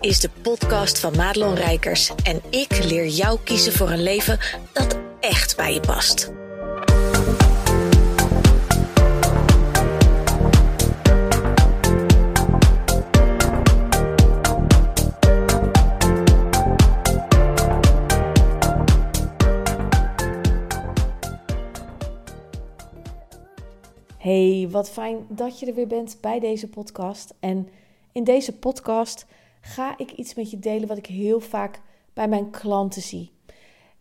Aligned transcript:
is 0.00 0.20
de 0.20 0.30
podcast 0.42 0.98
van 0.98 1.16
Madelon 1.16 1.54
Rijkers 1.54 2.12
en 2.24 2.40
ik 2.50 2.84
leer 2.84 3.06
jou 3.06 3.38
kiezen 3.44 3.72
voor 3.72 3.90
een 3.90 4.02
leven 4.02 4.38
dat 4.72 4.98
echt 5.20 5.56
bij 5.56 5.74
je 5.74 5.80
past. 5.80 6.32
Hey, 24.18 24.68
wat 24.70 24.90
fijn 24.90 25.26
dat 25.28 25.58
je 25.58 25.66
er 25.66 25.74
weer 25.74 25.86
bent 25.86 26.18
bij 26.20 26.40
deze 26.40 26.68
podcast. 26.68 27.34
En 27.40 27.68
in 28.12 28.24
deze 28.24 28.52
podcast 28.52 29.26
ga 29.60 29.98
ik 29.98 30.12
iets 30.12 30.34
met 30.34 30.50
je 30.50 30.58
delen 30.58 30.88
wat 30.88 30.98
ik 30.98 31.06
heel 31.06 31.40
vaak 31.40 31.80
bij 32.12 32.28
mijn 32.28 32.50
klanten 32.50 33.02
zie. 33.02 33.30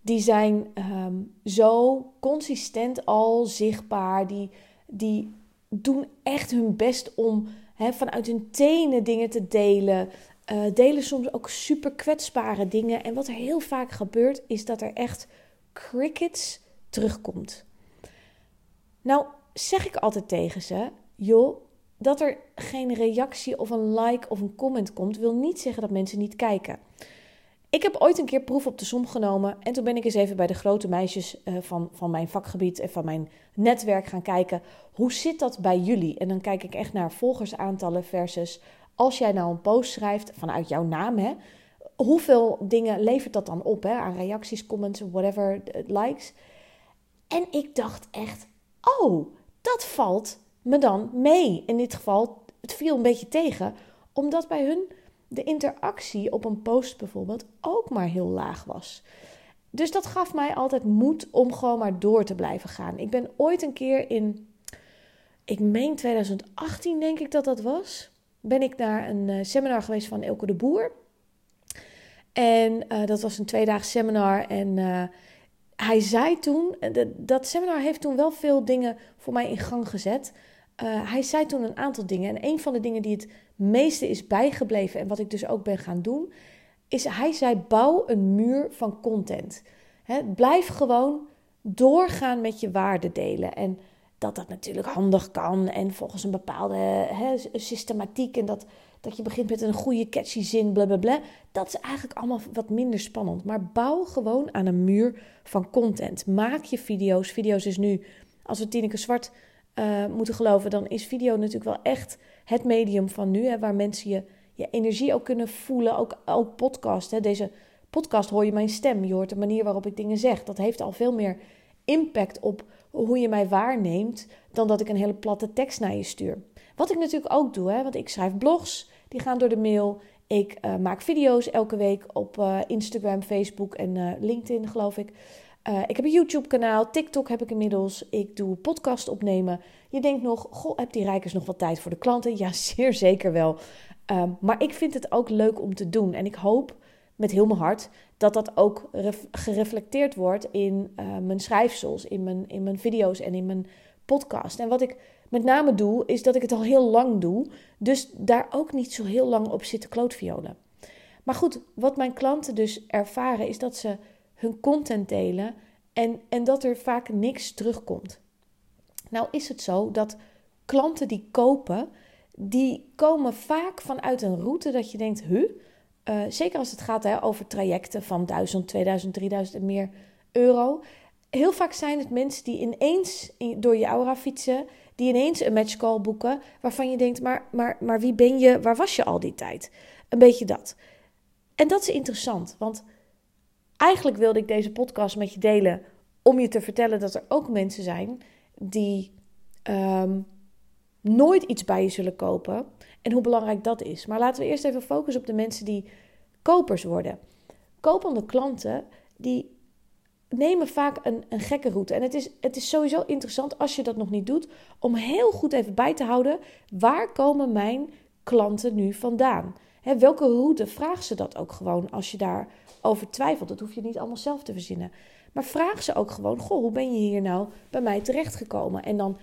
Die 0.02 0.20
zijn 0.20 0.68
ehm, 0.74 1.16
zo 1.46 2.06
consistent 2.20 3.06
al 3.06 3.46
zichtbaar. 3.46 4.28
Die, 4.28 4.50
die 4.88 5.36
doen 5.70 6.08
echt 6.24 6.52
hun 6.52 6.76
best 6.76 7.16
om 7.16 7.48
vanuit 7.76 8.28
hun 8.28 8.52
tenen 8.52 9.04
dingen 9.04 9.30
te 9.30 9.48
delen. 9.48 10.10
Uh, 10.52 10.74
delen 10.74 11.04
soms 11.04 11.34
ook 11.34 11.50
super 11.50 11.92
kwetsbare 11.92 12.68
dingen. 12.68 13.04
En 13.04 13.14
wat 13.14 13.28
er 13.28 13.34
heel 13.34 13.60
vaak 13.60 13.92
gebeurt, 13.92 14.42
is 14.48 14.66
dat 14.66 14.82
er 14.82 14.94
echt 14.94 15.28
crickets 15.74 16.60
terugkomt. 16.90 17.66
Nou, 19.02 19.26
zeg 19.54 19.86
ik 19.86 19.96
altijd 19.96 20.28
tegen 20.28 20.62
ze: 20.62 20.90
joh, 21.16 21.62
dat 22.00 22.22
er 22.22 22.38
geen 22.56 22.94
reactie 22.94 23.60
of 23.60 23.70
een 23.70 23.94
like 23.94 24.30
of 24.30 24.42
een 24.42 24.56
comment 24.56 24.94
komt, 24.94 25.18
wil 25.18 25.34
niet 25.34 25.60
zeggen 25.60 25.82
dat 25.82 25.92
mensen 25.92 26.20
niet 26.20 26.36
kijken. 26.36 26.80
Ik 27.70 27.84
heb 27.84 27.96
ooit 28.00 28.20
een 28.20 28.26
keer 28.26 28.42
proef 28.42 28.68
op 28.68 28.78
de 28.78 28.86
som 28.86 29.08
genomen 29.08 29.58
en 29.60 29.74
toen 29.74 29.84
ben 29.84 29.96
ik 29.96 30.04
eens 30.04 30.14
even 30.14 30.36
bij 30.36 30.48
de 30.48 30.54
grote 30.54 30.88
meisjes 30.88 31.38
uh, 31.46 31.58
van, 31.62 31.90
van 31.92 32.12
mijn 32.12 32.28
vakgebied 32.28 32.80
en 32.80 32.90
van 32.90 33.06
mijn 33.06 33.30
netwerk 33.54 34.06
gaan 34.06 34.22
kijken. 34.22 34.62
Hoe 34.94 35.14
zit 35.14 35.40
dat 35.40 35.60
bij 35.60 35.80
jullie? 35.80 36.18
En 36.18 36.28
dan 36.28 36.42
kijk 36.42 36.64
ik 36.64 36.76
echt 36.76 36.94
naar 36.94 37.12
volgersaantallen 37.12 38.04
versus 38.04 38.62
als 38.96 39.18
jij 39.18 39.32
nou 39.32 39.52
een 39.52 39.62
post 39.62 39.92
schrijft 39.92 40.32
vanuit 40.38 40.70
jouw 40.70 40.84
naam, 40.84 41.18
hè, 41.18 41.34
hoeveel 41.96 42.58
dingen 42.62 43.00
levert 43.00 43.34
dat 43.34 43.46
dan 43.46 43.64
op 43.64 43.84
hè, 43.84 43.94
aan 43.94 44.16
reacties, 44.16 44.66
comments, 44.66 45.02
whatever, 45.12 45.62
likes. 45.88 46.34
En 47.28 47.46
ik 47.52 47.76
dacht 47.76 48.08
echt, 48.12 48.48
oh, 49.00 49.34
dat 49.62 49.86
valt 49.86 50.40
me 50.70 50.78
dan 50.78 51.10
mee. 51.14 51.64
In 51.66 51.78
dit 51.78 51.94
geval, 51.94 52.44
het 52.62 52.74
viel 52.74 52.96
een 52.96 53.02
beetje 53.02 53.28
tegen, 53.28 53.74
omdat 54.14 54.48
bij 54.48 54.66
hun 54.66 54.92
de 55.28 55.44
interactie 55.44 56.32
op 56.32 56.46
een 56.46 56.62
post 56.62 56.98
bijvoorbeeld 56.98 57.46
ook 57.62 57.90
maar 57.90 58.08
heel 58.08 58.28
laag 58.28 58.64
was. 58.64 59.04
Dus 59.70 59.92
dat 59.92 60.06
gaf 60.06 60.34
mij 60.34 60.56
altijd 60.56 60.84
moed 60.84 61.28
om 61.32 61.54
gewoon 61.54 61.80
maar 61.80 62.00
door 62.00 62.24
te 62.24 62.36
blijven 62.36 62.70
gaan. 62.70 62.98
Ik 62.98 63.10
ben 63.10 63.30
ooit 63.36 63.62
een 63.62 63.74
keer 63.74 64.10
in, 64.10 64.48
ik 65.46 65.60
meen 65.60 65.96
2018 65.96 67.00
denk 67.00 67.20
ik 67.20 67.32
dat 67.32 67.44
dat 67.44 67.62
was, 67.62 68.12
ben 68.40 68.62
ik 68.62 68.78
naar 68.78 69.10
een 69.10 69.30
eh, 69.30 69.44
seminar 69.44 69.82
geweest 69.82 70.08
van 70.08 70.22
Elke 70.22 70.46
de 70.46 70.54
Boer. 70.54 70.92
En 72.34 72.86
uh, 72.90 73.06
dat 73.06 73.22
was 73.22 73.38
een 73.38 73.46
tweedaags 73.46 73.92
seminar 73.92 74.46
en 74.48 74.78
uh, 74.78 75.04
hij 75.76 76.00
zei 76.00 76.40
toen, 76.40 76.76
dat 77.16 77.48
seminar 77.48 77.80
heeft 77.80 78.02
toen 78.02 78.16
wel 78.16 78.32
veel 78.32 78.66
dingen 78.66 78.98
voor 79.18 79.34
mij 79.34 79.50
in 79.50 79.58
gang 79.58 79.90
gezet. 79.90 80.32
Uh, 80.84 81.12
hij 81.12 81.22
zei 81.22 81.46
toen 81.46 81.64
een 81.64 81.78
aantal 81.78 82.06
dingen. 82.06 82.36
En 82.36 82.46
een 82.46 82.60
van 82.60 82.74
de 82.74 82.80
dingen 82.80 83.02
die 83.02 83.16
het 83.16 83.28
meeste 83.56 84.10
is 84.10 84.28
bijgebleven 84.28 85.00
en 85.00 85.08
wat 85.08 85.20
ik 85.20 85.30
dus 85.30 85.48
ook 85.48 85.64
ben 85.64 85.78
gaan 85.78 86.02
doen, 86.02 86.34
is 86.88 87.04
hij 87.04 87.32
zei: 87.32 87.56
bouw 87.56 88.04
een 88.08 88.36
muur 88.36 88.68
van 88.72 89.02
content. 89.02 89.64
blijf 90.36 90.68
gewoon 90.68 91.20
doorgaan 91.62 92.42
met 92.42 92.60
je 92.60 92.72
waarden 92.72 93.14
delen. 93.14 93.54
En 93.54 93.80
dat 94.18 94.36
dat 94.36 94.48
natuurlijk 94.48 94.88
handig 94.88 95.32
kan 95.32 95.70
en 95.70 95.94
volgens 95.94 96.24
een 96.24 96.32
bepaalde 96.32 97.08
systematiek 97.54 98.38
en 98.38 98.46
dat, 98.46 98.66
dat 99.02 99.18
je 99.18 99.24
begint 99.24 99.50
met 99.50 99.62
een 99.62 99.74
goede 99.74 100.10
catchy 100.10 100.44
zin, 100.44 100.72
blablabla. 100.72 101.20
Dat 101.52 101.68
is 101.68 101.76
eigenlijk 101.76 102.18
allemaal 102.18 102.42
wat 102.54 102.70
minder 102.70 103.00
spannend. 103.00 103.44
Maar 103.44 103.64
bouw 103.64 104.04
gewoon 104.04 104.54
aan 104.54 104.66
een 104.66 104.84
muur 104.84 105.22
van 105.44 105.70
content. 105.70 106.26
Maak 106.26 106.64
je 106.64 106.78
video's. 106.78 107.32
Video's 107.32 107.66
is 107.66 107.78
nu, 107.78 108.06
als 108.44 108.60
we 108.60 108.68
Tineke 108.68 108.98
Zwart 108.98 109.32
uh, 109.80 110.06
moeten 110.06 110.34
geloven, 110.34 110.70
dan 110.70 110.88
is 110.88 111.06
video 111.06 111.36
natuurlijk 111.36 111.64
wel 111.64 111.78
echt 111.84 112.18
het 112.46 112.64
medium 112.64 113.10
van 113.10 113.32
nu. 113.32 113.46
Hè, 113.46 113.60
waar 113.60 113.76
mensen 113.76 114.10
je, 114.10 114.24
je 114.54 114.68
energie 114.72 115.14
ook 115.14 115.26
kunnen 115.26 115.48
voelen. 115.48 115.98
Ook, 115.98 116.18
ook 116.26 116.56
podcast. 116.56 117.12
Hè. 117.12 117.20
Deze 117.20 117.52
podcast 117.90 118.30
hoor 118.30 118.46
je 118.46 118.52
mijn 118.52 118.70
stem. 118.70 119.04
Je 119.04 119.14
hoort 119.14 119.30
de 119.30 119.36
manier 119.36 119.64
waarop 119.64 119.86
ik 119.86 119.98
dingen 119.98 120.18
zeg. 120.18 120.44
Dat 120.44 120.58
heeft 120.58 120.82
al 120.82 120.92
veel 120.92 121.14
meer 121.14 121.38
impact 121.86 122.40
op 122.40 122.64
hoe 122.92 123.20
je 123.20 123.30
mij 123.30 123.48
waarneemt. 123.48 124.28
dan 124.52 124.68
dat 124.68 124.82
ik 124.82 124.90
een 124.90 124.96
hele 124.96 125.14
platte 125.14 125.54
tekst 125.54 125.80
naar 125.80 125.96
je 125.96 126.04
stuur. 126.04 126.38
Wat 126.76 126.92
ik 126.92 126.98
natuurlijk 126.98 127.34
ook 127.34 127.54
doe, 127.54 127.72
hè, 127.72 127.84
want 127.84 127.96
ik 127.96 128.10
schrijf 128.10 128.38
blogs. 128.38 128.90
Die 129.08 129.20
gaan 129.20 129.38
door 129.38 129.50
de 129.50 129.58
mail. 129.58 130.02
Ik 130.28 130.58
uh, 130.62 130.76
maak 130.76 131.02
video's 131.02 131.50
elke 131.50 131.76
week 131.76 132.06
op 132.14 132.38
uh, 132.38 132.60
Instagram, 132.68 133.22
Facebook 133.22 133.76
en 133.76 134.18
LinkedIn, 134.20 134.68
geloof 134.68 134.98
ik. 134.98 135.14
Uh, 135.68 135.82
ik 135.88 135.96
heb 135.96 136.06
een 136.06 136.12
YouTube-kanaal, 136.12 136.92
TikTok 136.92 137.30
heb 137.30 137.42
ik 137.42 137.52
inmiddels. 137.52 138.10
Ik 138.10 138.36
doe 138.36 138.56
podcast 138.56 139.08
opnemen. 139.08 139.62
Je 139.90 140.02
denkt 140.02 140.24
nog, 140.24 140.48
goh, 140.52 140.78
heb 140.78 140.94
die 140.94 141.04
Rijkers 141.04 141.34
nog 141.34 141.46
wat 141.46 141.58
tijd 141.58 141.80
voor 141.80 141.92
de 141.92 141.98
klanten? 141.98 142.38
Ja, 142.38 142.52
zeer 142.74 142.94
zeker 142.94 143.32
wel. 143.32 143.58
Uh, 144.12 144.24
maar 144.40 144.64
ik 144.64 144.74
vind 144.74 144.94
het 144.94 145.12
ook 145.12 145.30
leuk 145.30 145.62
om 145.62 145.76
te 145.76 145.90
doen. 145.90 146.14
En 146.14 146.26
ik 146.26 146.36
hoop 146.36 146.76
met 147.16 147.32
heel 147.32 147.46
mijn 147.46 147.60
hart 147.60 147.90
dat 148.18 148.34
dat 148.34 148.58
ook 148.58 148.90
gereflecteerd 149.32 150.16
wordt 150.16 150.48
in 150.52 150.94
uh, 151.00 151.18
mijn 151.18 151.40
schrijfsels, 151.40 152.06
in 152.06 152.24
mijn, 152.24 152.48
in 152.48 152.64
mijn 152.64 152.80
video's 152.80 153.20
en 153.20 153.34
in 153.34 153.46
mijn 153.46 153.68
podcast. 154.06 154.60
En 154.60 154.70
wat 154.70 154.82
ik 154.82 154.96
met 155.30 155.44
name 155.44 155.76
doe, 155.76 156.04
is 156.06 156.24
dat 156.24 156.36
ik 156.36 156.42
het 156.42 156.52
al 156.52 156.64
heel 156.64 156.90
lang 156.90 157.22
doe. 157.22 157.46
Dus 157.78 158.10
daar 158.18 158.48
ook 158.50 158.74
niet 158.74 158.94
zo 158.94 159.04
heel 159.04 159.28
lang 159.28 159.48
op 159.48 159.64
zitten 159.64 159.90
klootviolen. 159.90 160.58
Maar 161.24 161.36
goed, 161.36 161.60
wat 161.74 161.98
mijn 161.98 162.14
klanten 162.14 162.56
dus 162.56 162.86
ervaren, 162.86 163.48
is 163.48 163.60
dat 163.60 163.76
ze 163.76 163.98
hun 164.40 164.60
content 164.60 165.10
delen 165.10 165.56
en, 165.94 166.22
en 166.30 166.44
dat 166.44 166.64
er 166.64 166.78
vaak 166.78 167.10
niks 167.10 167.54
terugkomt. 167.54 168.20
Nou 169.10 169.28
is 169.32 169.48
het 169.48 169.62
zo 169.62 169.92
dat 169.92 170.18
klanten 170.66 171.08
die 171.08 171.28
kopen, 171.32 171.90
die 172.36 172.92
komen 172.96 173.34
vaak 173.34 173.82
vanuit 173.82 174.22
een 174.22 174.40
route 174.40 174.72
dat 174.72 174.92
je 174.92 174.98
denkt, 174.98 175.24
huh? 175.24 175.50
Uh, 176.10 176.24
zeker 176.30 176.60
als 176.60 176.72
het 176.72 176.82
gaat 176.82 177.04
hè, 177.04 177.24
over 177.24 177.48
trajecten 177.48 178.04
van 178.04 178.26
1000, 178.26 178.68
2000, 178.68 179.14
3000 179.14 179.56
en 179.56 179.66
meer 179.66 179.90
euro. 180.32 180.84
Heel 181.30 181.52
vaak 181.52 181.74
zijn 181.74 182.00
het 182.00 182.10
mensen 182.10 182.44
die 182.44 182.60
ineens 182.60 183.32
door 183.58 183.78
je 183.78 183.86
aura 183.86 184.16
fietsen, 184.16 184.66
die 184.96 185.10
ineens 185.10 185.42
een 185.42 185.54
matchcall 185.54 186.00
boeken, 186.00 186.42
waarvan 186.62 186.92
je 186.92 186.98
denkt, 186.98 187.22
maar, 187.22 187.48
maar, 187.52 187.78
maar 187.80 188.00
wie 188.00 188.14
ben 188.14 188.40
je, 188.40 188.60
waar 188.60 188.76
was 188.76 188.96
je 188.96 189.04
al 189.04 189.20
die 189.20 189.36
tijd? 189.36 189.72
Een 190.10 190.20
beetje 190.20 190.46
dat. 190.46 190.76
En 191.56 191.68
dat 191.68 191.82
is 191.82 191.90
interessant, 191.90 192.56
want 192.60 192.84
Eigenlijk 193.80 194.18
wilde 194.18 194.40
ik 194.40 194.48
deze 194.48 194.72
podcast 194.72 195.18
met 195.18 195.34
je 195.34 195.40
delen 195.40 195.82
om 196.22 196.40
je 196.40 196.48
te 196.48 196.62
vertellen 196.62 197.00
dat 197.00 197.14
er 197.14 197.24
ook 197.28 197.50
mensen 197.50 197.84
zijn 197.84 198.22
die 198.58 199.12
um, 199.64 200.28
nooit 201.02 201.44
iets 201.44 201.66
bij 201.66 201.84
je 201.84 201.90
zullen 201.90 202.16
kopen 202.16 202.66
en 203.02 203.12
hoe 203.12 203.22
belangrijk 203.22 203.64
dat 203.64 203.82
is. 203.82 204.06
Maar 204.06 204.20
laten 204.20 204.44
we 204.44 204.50
eerst 204.50 204.64
even 204.64 204.82
focussen 204.82 205.22
op 205.22 205.28
de 205.28 205.34
mensen 205.34 205.66
die 205.66 205.86
kopers 206.42 206.84
worden. 206.84 207.20
Kopende 207.80 208.26
klanten 208.26 208.86
die 209.18 209.58
nemen 210.30 210.68
vaak 210.68 210.98
een, 211.04 211.24
een 211.30 211.40
gekke 211.40 211.70
route. 211.70 211.94
En 211.94 212.02
het 212.02 212.14
is, 212.14 212.30
het 212.42 212.56
is 212.56 212.70
sowieso 212.70 213.04
interessant 213.06 213.58
als 213.58 213.76
je 213.76 213.84
dat 213.84 213.96
nog 213.96 214.10
niet 214.10 214.26
doet, 214.26 214.48
om 214.80 214.96
heel 214.96 215.32
goed 215.32 215.54
even 215.54 215.74
bij 215.74 215.94
te 215.94 216.04
houden 216.04 216.40
waar 216.78 217.12
komen 217.12 217.52
mijn 217.52 217.90
klanten 218.24 218.76
nu 218.76 218.94
vandaan. 218.94 219.56
Welke 219.84 220.26
route? 220.26 220.68
Vraag 220.68 221.04
ze 221.04 221.16
dat 221.16 221.38
ook 221.38 221.52
gewoon 221.52 221.92
als 221.92 222.12
je 222.12 222.18
daarover 222.18 223.10
twijfelt. 223.10 223.50
Dat 223.50 223.60
hoef 223.60 223.74
je 223.74 223.82
niet 223.82 223.98
allemaal 223.98 224.18
zelf 224.18 224.44
te 224.44 224.54
verzinnen. 224.54 224.92
Maar 225.34 225.44
vraag 225.44 225.84
ze 225.84 225.96
ook 225.96 226.12
gewoon: 226.12 226.38
Goh, 226.38 226.62
hoe 226.62 226.72
ben 226.72 226.94
je 226.94 227.00
hier 227.00 227.22
nou 227.22 227.48
bij 227.70 227.82
mij 227.82 228.02
terechtgekomen? 228.02 228.84
En 228.84 228.98
dan 228.98 229.18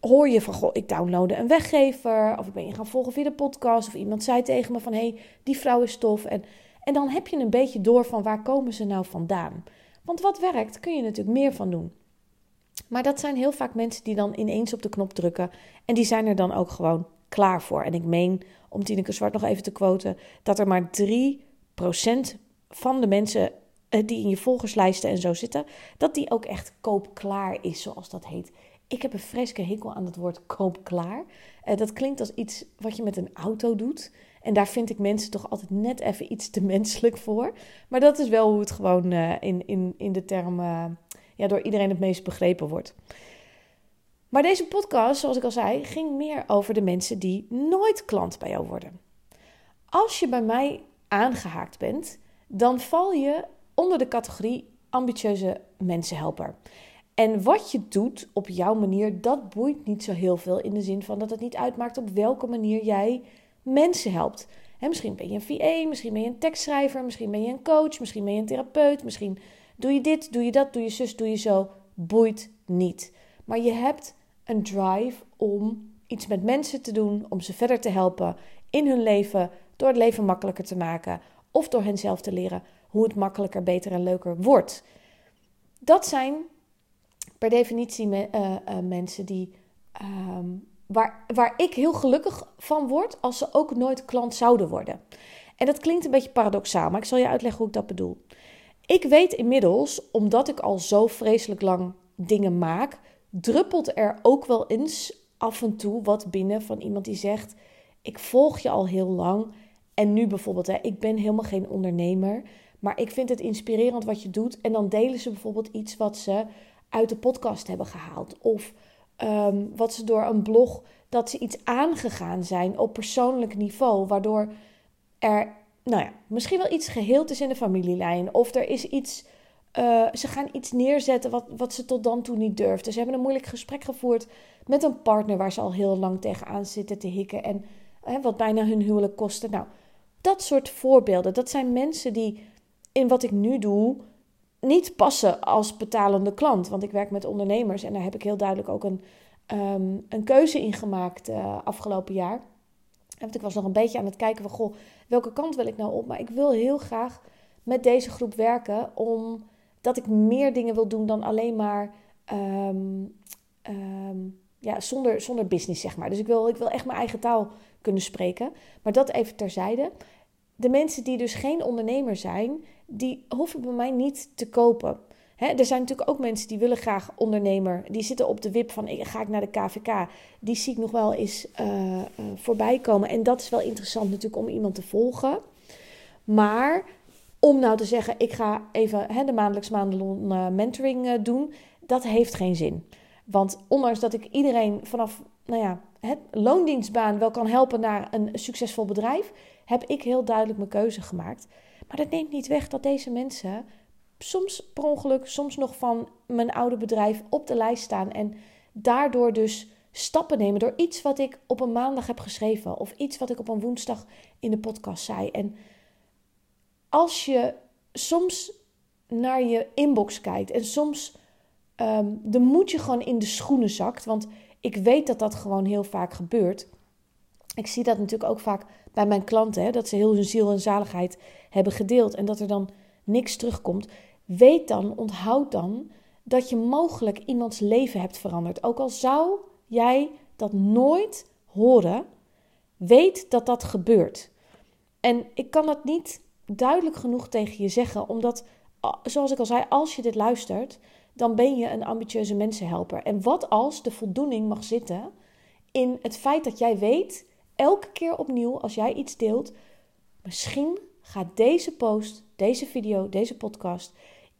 hoor 0.00 0.28
je 0.28 0.40
van: 0.40 0.54
Goh, 0.54 0.70
ik 0.72 0.88
downloadde 0.88 1.36
een 1.36 1.48
weggever. 1.48 2.38
Of 2.38 2.46
ik 2.46 2.52
ben 2.52 2.66
je 2.66 2.74
gaan 2.74 2.86
volgen 2.86 3.12
via 3.12 3.24
de 3.24 3.32
podcast. 3.32 3.88
Of 3.88 3.94
iemand 3.94 4.24
zei 4.24 4.42
tegen 4.42 4.72
me: 4.72 4.80
van, 4.80 4.92
Hé, 4.92 5.08
hey, 5.08 5.20
die 5.42 5.58
vrouw 5.58 5.82
is 5.82 5.96
tof. 5.96 6.24
En, 6.24 6.44
en 6.82 6.94
dan 6.94 7.08
heb 7.08 7.28
je 7.28 7.36
een 7.36 7.50
beetje 7.50 7.80
door 7.80 8.04
van 8.04 8.22
waar 8.22 8.42
komen 8.42 8.72
ze 8.72 8.84
nou 8.84 9.04
vandaan. 9.04 9.64
Want 10.04 10.20
wat 10.20 10.40
werkt, 10.40 10.80
kun 10.80 10.96
je 10.96 11.02
natuurlijk 11.02 11.38
meer 11.38 11.52
van 11.52 11.70
doen. 11.70 11.92
Maar 12.88 13.02
dat 13.02 13.20
zijn 13.20 13.36
heel 13.36 13.52
vaak 13.52 13.74
mensen 13.74 14.04
die 14.04 14.14
dan 14.14 14.32
ineens 14.34 14.74
op 14.74 14.82
de 14.82 14.88
knop 14.88 15.12
drukken. 15.12 15.50
En 15.84 15.94
die 15.94 16.04
zijn 16.04 16.26
er 16.26 16.34
dan 16.34 16.52
ook 16.52 16.70
gewoon 16.70 17.06
klaar 17.30 17.62
voor. 17.62 17.82
En 17.82 17.94
ik 17.94 18.04
meen, 18.04 18.42
om 18.68 18.84
Tineke 18.84 19.12
Zwart 19.12 19.32
nog 19.32 19.42
even 19.42 19.62
te 19.62 19.72
quoten, 19.72 20.16
dat 20.42 20.58
er 20.58 20.66
maar 20.66 20.90
3% 21.02 22.38
van 22.68 23.00
de 23.00 23.06
mensen 23.06 23.52
eh, 23.88 24.06
die 24.06 24.22
in 24.22 24.28
je 24.28 24.36
volgerslijsten 24.36 25.10
en 25.10 25.18
zo 25.18 25.34
zitten, 25.34 25.64
dat 25.96 26.14
die 26.14 26.30
ook 26.30 26.44
echt 26.44 26.72
koopklaar 26.80 27.58
is, 27.60 27.82
zoals 27.82 28.08
dat 28.08 28.26
heet. 28.26 28.52
Ik 28.88 29.02
heb 29.02 29.12
een 29.12 29.18
freske 29.18 29.62
hekel 29.62 29.94
aan 29.94 30.04
het 30.04 30.16
woord 30.16 30.46
koopklaar. 30.46 31.24
Uh, 31.64 31.76
dat 31.76 31.92
klinkt 31.92 32.20
als 32.20 32.34
iets 32.34 32.64
wat 32.78 32.96
je 32.96 33.02
met 33.02 33.16
een 33.16 33.30
auto 33.32 33.76
doet. 33.76 34.12
En 34.42 34.52
daar 34.52 34.68
vind 34.68 34.90
ik 34.90 34.98
mensen 34.98 35.30
toch 35.30 35.50
altijd 35.50 35.70
net 35.70 36.00
even 36.00 36.32
iets 36.32 36.50
te 36.50 36.62
menselijk 36.62 37.16
voor. 37.16 37.52
Maar 37.88 38.00
dat 38.00 38.18
is 38.18 38.28
wel 38.28 38.50
hoe 38.50 38.60
het 38.60 38.70
gewoon 38.70 39.12
uh, 39.12 39.34
in, 39.40 39.66
in, 39.66 39.94
in 39.96 40.12
de 40.12 40.24
term 40.24 40.60
ja, 41.36 41.46
door 41.46 41.62
iedereen 41.62 41.88
het 41.88 41.98
meest 41.98 42.24
begrepen 42.24 42.68
wordt. 42.68 42.94
Maar 44.30 44.42
deze 44.42 44.66
podcast, 44.66 45.20
zoals 45.20 45.36
ik 45.36 45.44
al 45.44 45.50
zei, 45.50 45.84
ging 45.84 46.16
meer 46.16 46.44
over 46.46 46.74
de 46.74 46.82
mensen 46.82 47.18
die 47.18 47.46
nooit 47.48 48.04
klant 48.04 48.38
bij 48.38 48.50
jou 48.50 48.66
worden. 48.66 49.00
Als 49.88 50.20
je 50.20 50.28
bij 50.28 50.42
mij 50.42 50.82
aangehaakt 51.08 51.78
bent, 51.78 52.18
dan 52.46 52.80
val 52.80 53.12
je 53.12 53.44
onder 53.74 53.98
de 53.98 54.08
categorie 54.08 54.68
ambitieuze 54.90 55.60
mensenhelper. 55.78 56.54
En 57.14 57.42
wat 57.42 57.70
je 57.70 57.88
doet 57.88 58.28
op 58.32 58.48
jouw 58.48 58.74
manier, 58.74 59.20
dat 59.20 59.50
boeit 59.50 59.86
niet 59.86 60.04
zo 60.04 60.12
heel 60.12 60.36
veel 60.36 60.60
in 60.60 60.74
de 60.74 60.80
zin 60.80 61.02
van 61.02 61.18
dat 61.18 61.30
het 61.30 61.40
niet 61.40 61.56
uitmaakt 61.56 61.98
op 61.98 62.10
welke 62.10 62.46
manier 62.46 62.84
jij 62.84 63.22
mensen 63.62 64.12
helpt. 64.12 64.46
misschien 64.80 65.14
ben 65.14 65.28
je 65.28 65.34
een 65.34 65.40
VA, 65.58 65.88
misschien 65.88 66.12
ben 66.12 66.22
je 66.22 66.28
een 66.28 66.38
tekstschrijver, 66.38 67.04
misschien 67.04 67.30
ben 67.30 67.42
je 67.42 67.52
een 67.52 67.62
coach, 67.62 68.00
misschien 68.00 68.24
ben 68.24 68.34
je 68.34 68.40
een 68.40 68.46
therapeut, 68.46 69.04
misschien 69.04 69.38
doe 69.76 69.92
je 69.92 70.00
dit, 70.00 70.32
doe 70.32 70.42
je 70.42 70.52
dat, 70.52 70.72
doe 70.72 70.82
je 70.82 70.88
zus, 70.88 71.16
doe 71.16 71.28
je 71.28 71.36
zo. 71.36 71.68
Boeit 71.94 72.50
niet. 72.66 73.12
Maar 73.44 73.58
je 73.58 73.72
hebt 73.72 74.14
een 74.44 74.62
drive 74.62 75.22
om 75.36 75.92
iets 76.06 76.26
met 76.26 76.42
mensen 76.42 76.82
te 76.82 76.92
doen, 76.92 77.26
om 77.28 77.40
ze 77.40 77.52
verder 77.52 77.80
te 77.80 77.88
helpen 77.88 78.36
in 78.70 78.88
hun 78.88 79.02
leven, 79.02 79.50
door 79.76 79.88
het 79.88 79.96
leven 79.96 80.24
makkelijker 80.24 80.64
te 80.64 80.76
maken 80.76 81.20
of 81.50 81.68
door 81.68 81.82
hen 81.82 81.98
zelf 81.98 82.20
te 82.20 82.32
leren 82.32 82.62
hoe 82.88 83.02
het 83.02 83.14
makkelijker, 83.14 83.62
beter 83.62 83.92
en 83.92 84.02
leuker 84.02 84.36
wordt. 84.36 84.84
Dat 85.78 86.06
zijn 86.06 86.34
per 87.38 87.50
definitie 87.50 88.06
me, 88.06 88.28
uh, 88.34 88.56
uh, 88.68 88.78
mensen 88.78 89.24
die, 89.24 89.54
um, 90.02 90.68
waar, 90.86 91.24
waar 91.34 91.54
ik 91.56 91.74
heel 91.74 91.92
gelukkig 91.92 92.52
van 92.58 92.88
word 92.88 93.20
als 93.20 93.38
ze 93.38 93.48
ook 93.52 93.76
nooit 93.76 94.04
klant 94.04 94.34
zouden 94.34 94.68
worden. 94.68 95.00
En 95.56 95.66
dat 95.66 95.78
klinkt 95.78 96.04
een 96.04 96.10
beetje 96.10 96.30
paradoxaal, 96.30 96.90
maar 96.90 97.00
ik 97.00 97.06
zal 97.06 97.18
je 97.18 97.28
uitleggen 97.28 97.58
hoe 97.58 97.68
ik 97.68 97.74
dat 97.74 97.86
bedoel. 97.86 98.24
Ik 98.86 99.02
weet 99.04 99.32
inmiddels, 99.32 100.10
omdat 100.10 100.48
ik 100.48 100.60
al 100.60 100.78
zo 100.78 101.06
vreselijk 101.06 101.62
lang 101.62 101.92
dingen 102.14 102.58
maak, 102.58 102.98
druppelt 103.30 103.96
er 103.96 104.18
ook 104.22 104.46
wel 104.46 104.66
eens 104.66 105.18
af 105.36 105.62
en 105.62 105.76
toe 105.76 106.02
wat 106.02 106.30
binnen 106.30 106.62
van 106.62 106.80
iemand 106.80 107.04
die 107.04 107.14
zegt: 107.14 107.54
Ik 108.02 108.18
volg 108.18 108.58
je 108.58 108.70
al 108.70 108.88
heel 108.88 109.08
lang. 109.08 109.46
En 109.94 110.12
nu 110.12 110.26
bijvoorbeeld, 110.26 110.66
hè, 110.66 110.78
ik 110.82 110.98
ben 110.98 111.16
helemaal 111.16 111.44
geen 111.44 111.68
ondernemer, 111.68 112.42
maar 112.78 113.00
ik 113.00 113.10
vind 113.10 113.28
het 113.28 113.40
inspirerend 113.40 114.04
wat 114.04 114.22
je 114.22 114.30
doet. 114.30 114.60
En 114.60 114.72
dan 114.72 114.88
delen 114.88 115.18
ze 115.18 115.30
bijvoorbeeld 115.30 115.68
iets 115.72 115.96
wat 115.96 116.16
ze 116.16 116.44
uit 116.88 117.08
de 117.08 117.16
podcast 117.16 117.66
hebben 117.66 117.86
gehaald. 117.86 118.38
Of 118.40 118.72
um, 119.18 119.76
wat 119.76 119.94
ze 119.94 120.04
door 120.04 120.22
een 120.22 120.42
blog, 120.42 120.82
dat 121.08 121.30
ze 121.30 121.38
iets 121.38 121.64
aangegaan 121.64 122.44
zijn 122.44 122.78
op 122.78 122.92
persoonlijk 122.92 123.56
niveau. 123.56 124.06
Waardoor 124.06 124.52
er, 125.18 125.56
nou 125.84 126.02
ja, 126.02 126.12
misschien 126.26 126.58
wel 126.58 126.72
iets 126.72 126.88
geheeld 126.88 127.30
is 127.30 127.40
in 127.40 127.48
de 127.48 127.56
familielijn. 127.56 128.34
Of 128.34 128.54
er 128.54 128.68
is 128.68 128.84
iets, 128.84 129.24
uh, 129.78 130.06
ze 130.12 130.28
gaan 130.28 130.48
iets 130.52 130.72
neerzetten 130.72 131.30
wat, 131.30 131.44
wat 131.56 131.72
ze 131.72 131.84
tot 131.84 132.04
dan 132.04 132.22
toe 132.22 132.36
niet 132.36 132.56
durfden. 132.56 132.92
Ze 132.92 132.98
hebben 132.98 133.16
een 133.16 133.22
moeilijk 133.22 133.46
gesprek 133.46 133.84
gevoerd 133.84 134.26
met 134.66 134.82
een 134.82 135.02
partner 135.02 135.36
waar 135.36 135.52
ze 135.52 135.60
al 135.60 135.72
heel 135.72 135.96
lang 135.96 136.20
tegenaan 136.20 136.66
zitten 136.66 136.98
te 136.98 137.06
hikken. 137.06 137.42
En 137.42 137.64
wat 138.22 138.36
bijna 138.36 138.64
hun 138.64 138.80
huwelijk 138.80 139.16
kostte. 139.16 139.48
Nou, 139.48 139.64
dat 140.20 140.42
soort 140.42 140.68
voorbeelden, 140.68 141.34
dat 141.34 141.50
zijn 141.50 141.72
mensen 141.72 142.12
die 142.12 142.40
in 142.92 143.08
wat 143.08 143.22
ik 143.22 143.30
nu 143.30 143.58
doe 143.58 143.96
niet 144.60 144.96
passen 144.96 145.40
als 145.40 145.76
betalende 145.76 146.34
klant. 146.34 146.68
Want 146.68 146.82
ik 146.82 146.90
werk 146.90 147.10
met 147.10 147.24
ondernemers 147.24 147.82
en 147.82 147.92
daar 147.92 148.02
heb 148.02 148.14
ik 148.14 148.22
heel 148.22 148.36
duidelijk 148.36 148.68
ook 148.68 148.84
een, 148.84 149.02
um, 149.46 150.06
een 150.08 150.24
keuze 150.24 150.60
in 150.60 150.72
gemaakt 150.72 151.28
uh, 151.28 151.58
afgelopen 151.64 152.14
jaar. 152.14 152.40
Want 153.18 153.34
ik 153.34 153.40
was 153.40 153.54
nog 153.54 153.64
een 153.64 153.72
beetje 153.72 153.98
aan 153.98 154.04
het 154.04 154.16
kijken 154.16 154.42
van, 154.42 154.50
goh, 154.50 154.74
welke 155.06 155.32
kant 155.32 155.56
wil 155.56 155.66
ik 155.66 155.76
nou 155.76 155.92
op? 155.92 156.06
Maar 156.06 156.20
ik 156.20 156.30
wil 156.30 156.50
heel 156.50 156.78
graag 156.78 157.20
met 157.62 157.82
deze 157.82 158.10
groep 158.10 158.34
werken, 158.34 158.90
omdat 159.82 159.96
ik 159.96 160.06
meer 160.06 160.52
dingen 160.52 160.74
wil 160.74 160.88
doen 160.88 161.06
dan 161.06 161.22
alleen 161.22 161.56
maar 161.56 161.94
um, 162.32 163.14
um, 163.68 164.40
ja, 164.58 164.80
zonder, 164.80 165.20
zonder 165.20 165.46
business, 165.46 165.80
zeg 165.80 165.96
maar. 165.96 166.10
Dus 166.10 166.18
ik 166.18 166.26
wil, 166.26 166.48
ik 166.48 166.56
wil 166.56 166.70
echt 166.70 166.84
mijn 166.84 166.98
eigen 166.98 167.18
taal 167.18 167.48
kunnen 167.82 168.02
spreken. 168.02 168.52
Maar 168.82 168.92
dat 168.92 169.10
even 169.10 169.36
terzijde. 169.36 169.92
De 170.56 170.68
mensen 170.68 171.04
die 171.04 171.16
dus 171.16 171.34
geen 171.34 171.62
ondernemer 171.62 172.16
zijn, 172.16 172.64
die 172.86 173.24
hoeven 173.28 173.60
bij 173.60 173.72
mij 173.72 173.90
niet 173.90 174.30
te 174.34 174.48
kopen. 174.48 175.00
er 175.36 175.64
zijn 175.64 175.80
natuurlijk 175.80 176.10
ook 176.10 176.18
mensen 176.18 176.48
die 176.48 176.58
willen 176.58 176.76
graag 176.76 177.10
ondernemer. 177.16 177.84
Die 177.88 178.02
zitten 178.02 178.28
op 178.28 178.40
de 178.40 178.50
wip 178.50 178.70
van 178.70 178.88
ga 178.88 179.20
ik 179.20 179.28
naar 179.28 179.40
de 179.40 179.50
KVK. 179.50 180.08
Die 180.40 180.54
zie 180.54 180.72
ik 180.72 180.78
nog 180.78 180.90
wel 180.90 181.14
eens 181.14 181.46
uh, 181.60 181.96
uh, 181.96 182.04
voorbij 182.34 182.78
komen. 182.78 183.08
En 183.08 183.22
dat 183.22 183.40
is 183.40 183.48
wel 183.48 183.60
interessant 183.60 184.10
natuurlijk 184.10 184.42
om 184.42 184.48
iemand 184.48 184.74
te 184.74 184.82
volgen. 184.82 185.38
Maar 186.24 186.84
om 187.40 187.58
nou 187.58 187.76
te 187.76 187.84
zeggen, 187.84 188.14
ik 188.18 188.32
ga 188.32 188.62
even 188.72 189.26
de 189.26 189.32
maandelijks 189.32 189.70
maandelon 189.70 190.32
uh, 190.32 190.48
mentoring 190.48 191.22
doen. 191.22 191.52
Dat 191.80 192.02
heeft 192.02 192.34
geen 192.34 192.56
zin. 192.56 192.86
Want 193.24 193.64
ondanks 193.68 194.00
dat 194.00 194.12
ik 194.12 194.24
iedereen 194.24 194.80
vanaf 194.82 195.22
nou 195.44 195.62
ja, 195.62 195.80
loondienstbaan 196.30 197.18
wel 197.18 197.30
kan 197.30 197.46
helpen 197.46 197.80
naar 197.80 198.08
een 198.10 198.28
succesvol 198.32 198.84
bedrijf, 198.84 199.32
heb 199.64 199.84
ik 199.84 200.02
heel 200.02 200.24
duidelijk 200.24 200.58
mijn 200.58 200.70
keuze 200.70 201.02
gemaakt. 201.02 201.46
Maar 201.88 201.96
dat 201.96 202.10
neemt 202.10 202.32
niet 202.32 202.46
weg 202.46 202.68
dat 202.68 202.82
deze 202.82 203.10
mensen 203.10 203.64
soms 204.18 204.70
per 204.72 204.84
ongeluk, 204.84 205.26
soms 205.26 205.56
nog 205.56 205.76
van 205.76 206.08
mijn 206.26 206.50
oude 206.50 206.76
bedrijf 206.76 207.22
op 207.28 207.46
de 207.46 207.54
lijst 207.54 207.82
staan. 207.82 208.10
En 208.10 208.34
daardoor 208.72 209.32
dus 209.32 209.68
stappen 209.92 210.38
nemen 210.38 210.60
door 210.60 210.72
iets 210.76 211.02
wat 211.02 211.18
ik 211.18 211.38
op 211.46 211.60
een 211.60 211.72
maandag 211.72 212.06
heb 212.06 212.20
geschreven. 212.20 212.78
Of 212.78 212.92
iets 212.96 213.18
wat 213.18 213.30
ik 213.30 213.38
op 213.38 213.48
een 213.48 213.60
woensdag 213.60 214.06
in 214.40 214.50
de 214.50 214.58
podcast 214.58 215.04
zei. 215.04 215.28
En 215.30 215.56
als 216.90 217.24
je 217.24 217.54
soms 217.92 218.52
naar 219.08 219.42
je 219.42 219.66
inbox 219.74 220.20
kijkt 220.20 220.50
en 220.50 220.64
soms 220.64 221.16
um, 221.76 222.20
de 222.24 222.38
moed 222.38 222.70
je 222.70 222.78
gewoon 222.78 223.00
in 223.00 223.18
de 223.18 223.26
schoenen 223.26 223.70
zakt. 223.70 224.04
Want 224.04 224.26
ik 224.60 224.76
weet 224.76 225.06
dat 225.06 225.18
dat 225.18 225.34
gewoon 225.34 225.64
heel 225.64 225.84
vaak 225.84 226.12
gebeurt. 226.12 226.68
Ik 227.54 227.66
zie 227.66 227.84
dat 227.84 227.98
natuurlijk 227.98 228.30
ook 228.30 228.40
vaak 228.40 228.64
bij 228.92 229.06
mijn 229.06 229.24
klanten, 229.24 229.62
hè, 229.62 229.70
dat 229.70 229.88
ze 229.88 229.96
heel 229.96 230.14
hun 230.14 230.24
ziel 230.24 230.50
en 230.50 230.60
zaligheid 230.60 231.18
hebben 231.50 231.72
gedeeld 231.72 232.14
en 232.14 232.24
dat 232.24 232.40
er 232.40 232.46
dan 232.46 232.68
niks 233.04 233.36
terugkomt. 233.36 233.88
Weet 234.24 234.68
dan, 234.68 234.96
onthoud 234.96 235.52
dan 235.52 235.90
dat 236.22 236.48
je 236.48 236.56
mogelijk 236.56 237.18
iemands 237.18 237.58
leven 237.58 238.00
hebt 238.00 238.18
veranderd. 238.18 238.62
Ook 238.62 238.78
al 238.78 238.88
zou 238.88 239.38
jij 239.66 240.10
dat 240.36 240.52
nooit 240.52 241.30
horen, 241.46 242.06
weet 242.76 243.30
dat 243.30 243.46
dat 243.46 243.64
gebeurt. 243.64 244.30
En 245.00 245.26
ik 245.34 245.50
kan 245.50 245.66
dat 245.66 245.84
niet 245.84 246.20
duidelijk 246.56 246.96
genoeg 246.96 247.28
tegen 247.28 247.62
je 247.62 247.68
zeggen, 247.68 248.08
omdat, 248.08 248.44
zoals 249.02 249.30
ik 249.30 249.38
al 249.38 249.46
zei, 249.46 249.64
als 249.68 249.96
je 249.96 250.02
dit 250.02 250.14
luistert, 250.14 250.78
dan 251.12 251.34
ben 251.34 251.56
je 251.56 251.70
een 251.70 251.84
ambitieuze 251.84 252.34
mensenhelper. 252.34 253.02
En 253.02 253.22
wat 253.22 253.50
als 253.50 253.82
de 253.82 253.90
voldoening 253.90 254.48
mag 254.48 254.64
zitten 254.64 255.10
in 255.72 255.98
het 256.02 256.16
feit 256.16 256.44
dat 256.44 256.58
jij 256.58 256.78
weet, 256.78 257.26
elke 257.56 257.92
keer 257.92 258.16
opnieuw 258.16 258.60
als 258.60 258.74
jij 258.74 258.92
iets 258.92 259.16
deelt, 259.16 259.52
misschien 260.22 260.78
gaat 261.00 261.36
deze 261.36 261.76
post, 261.76 262.24
deze 262.36 262.66
video, 262.66 263.08
deze 263.08 263.36
podcast 263.36 263.92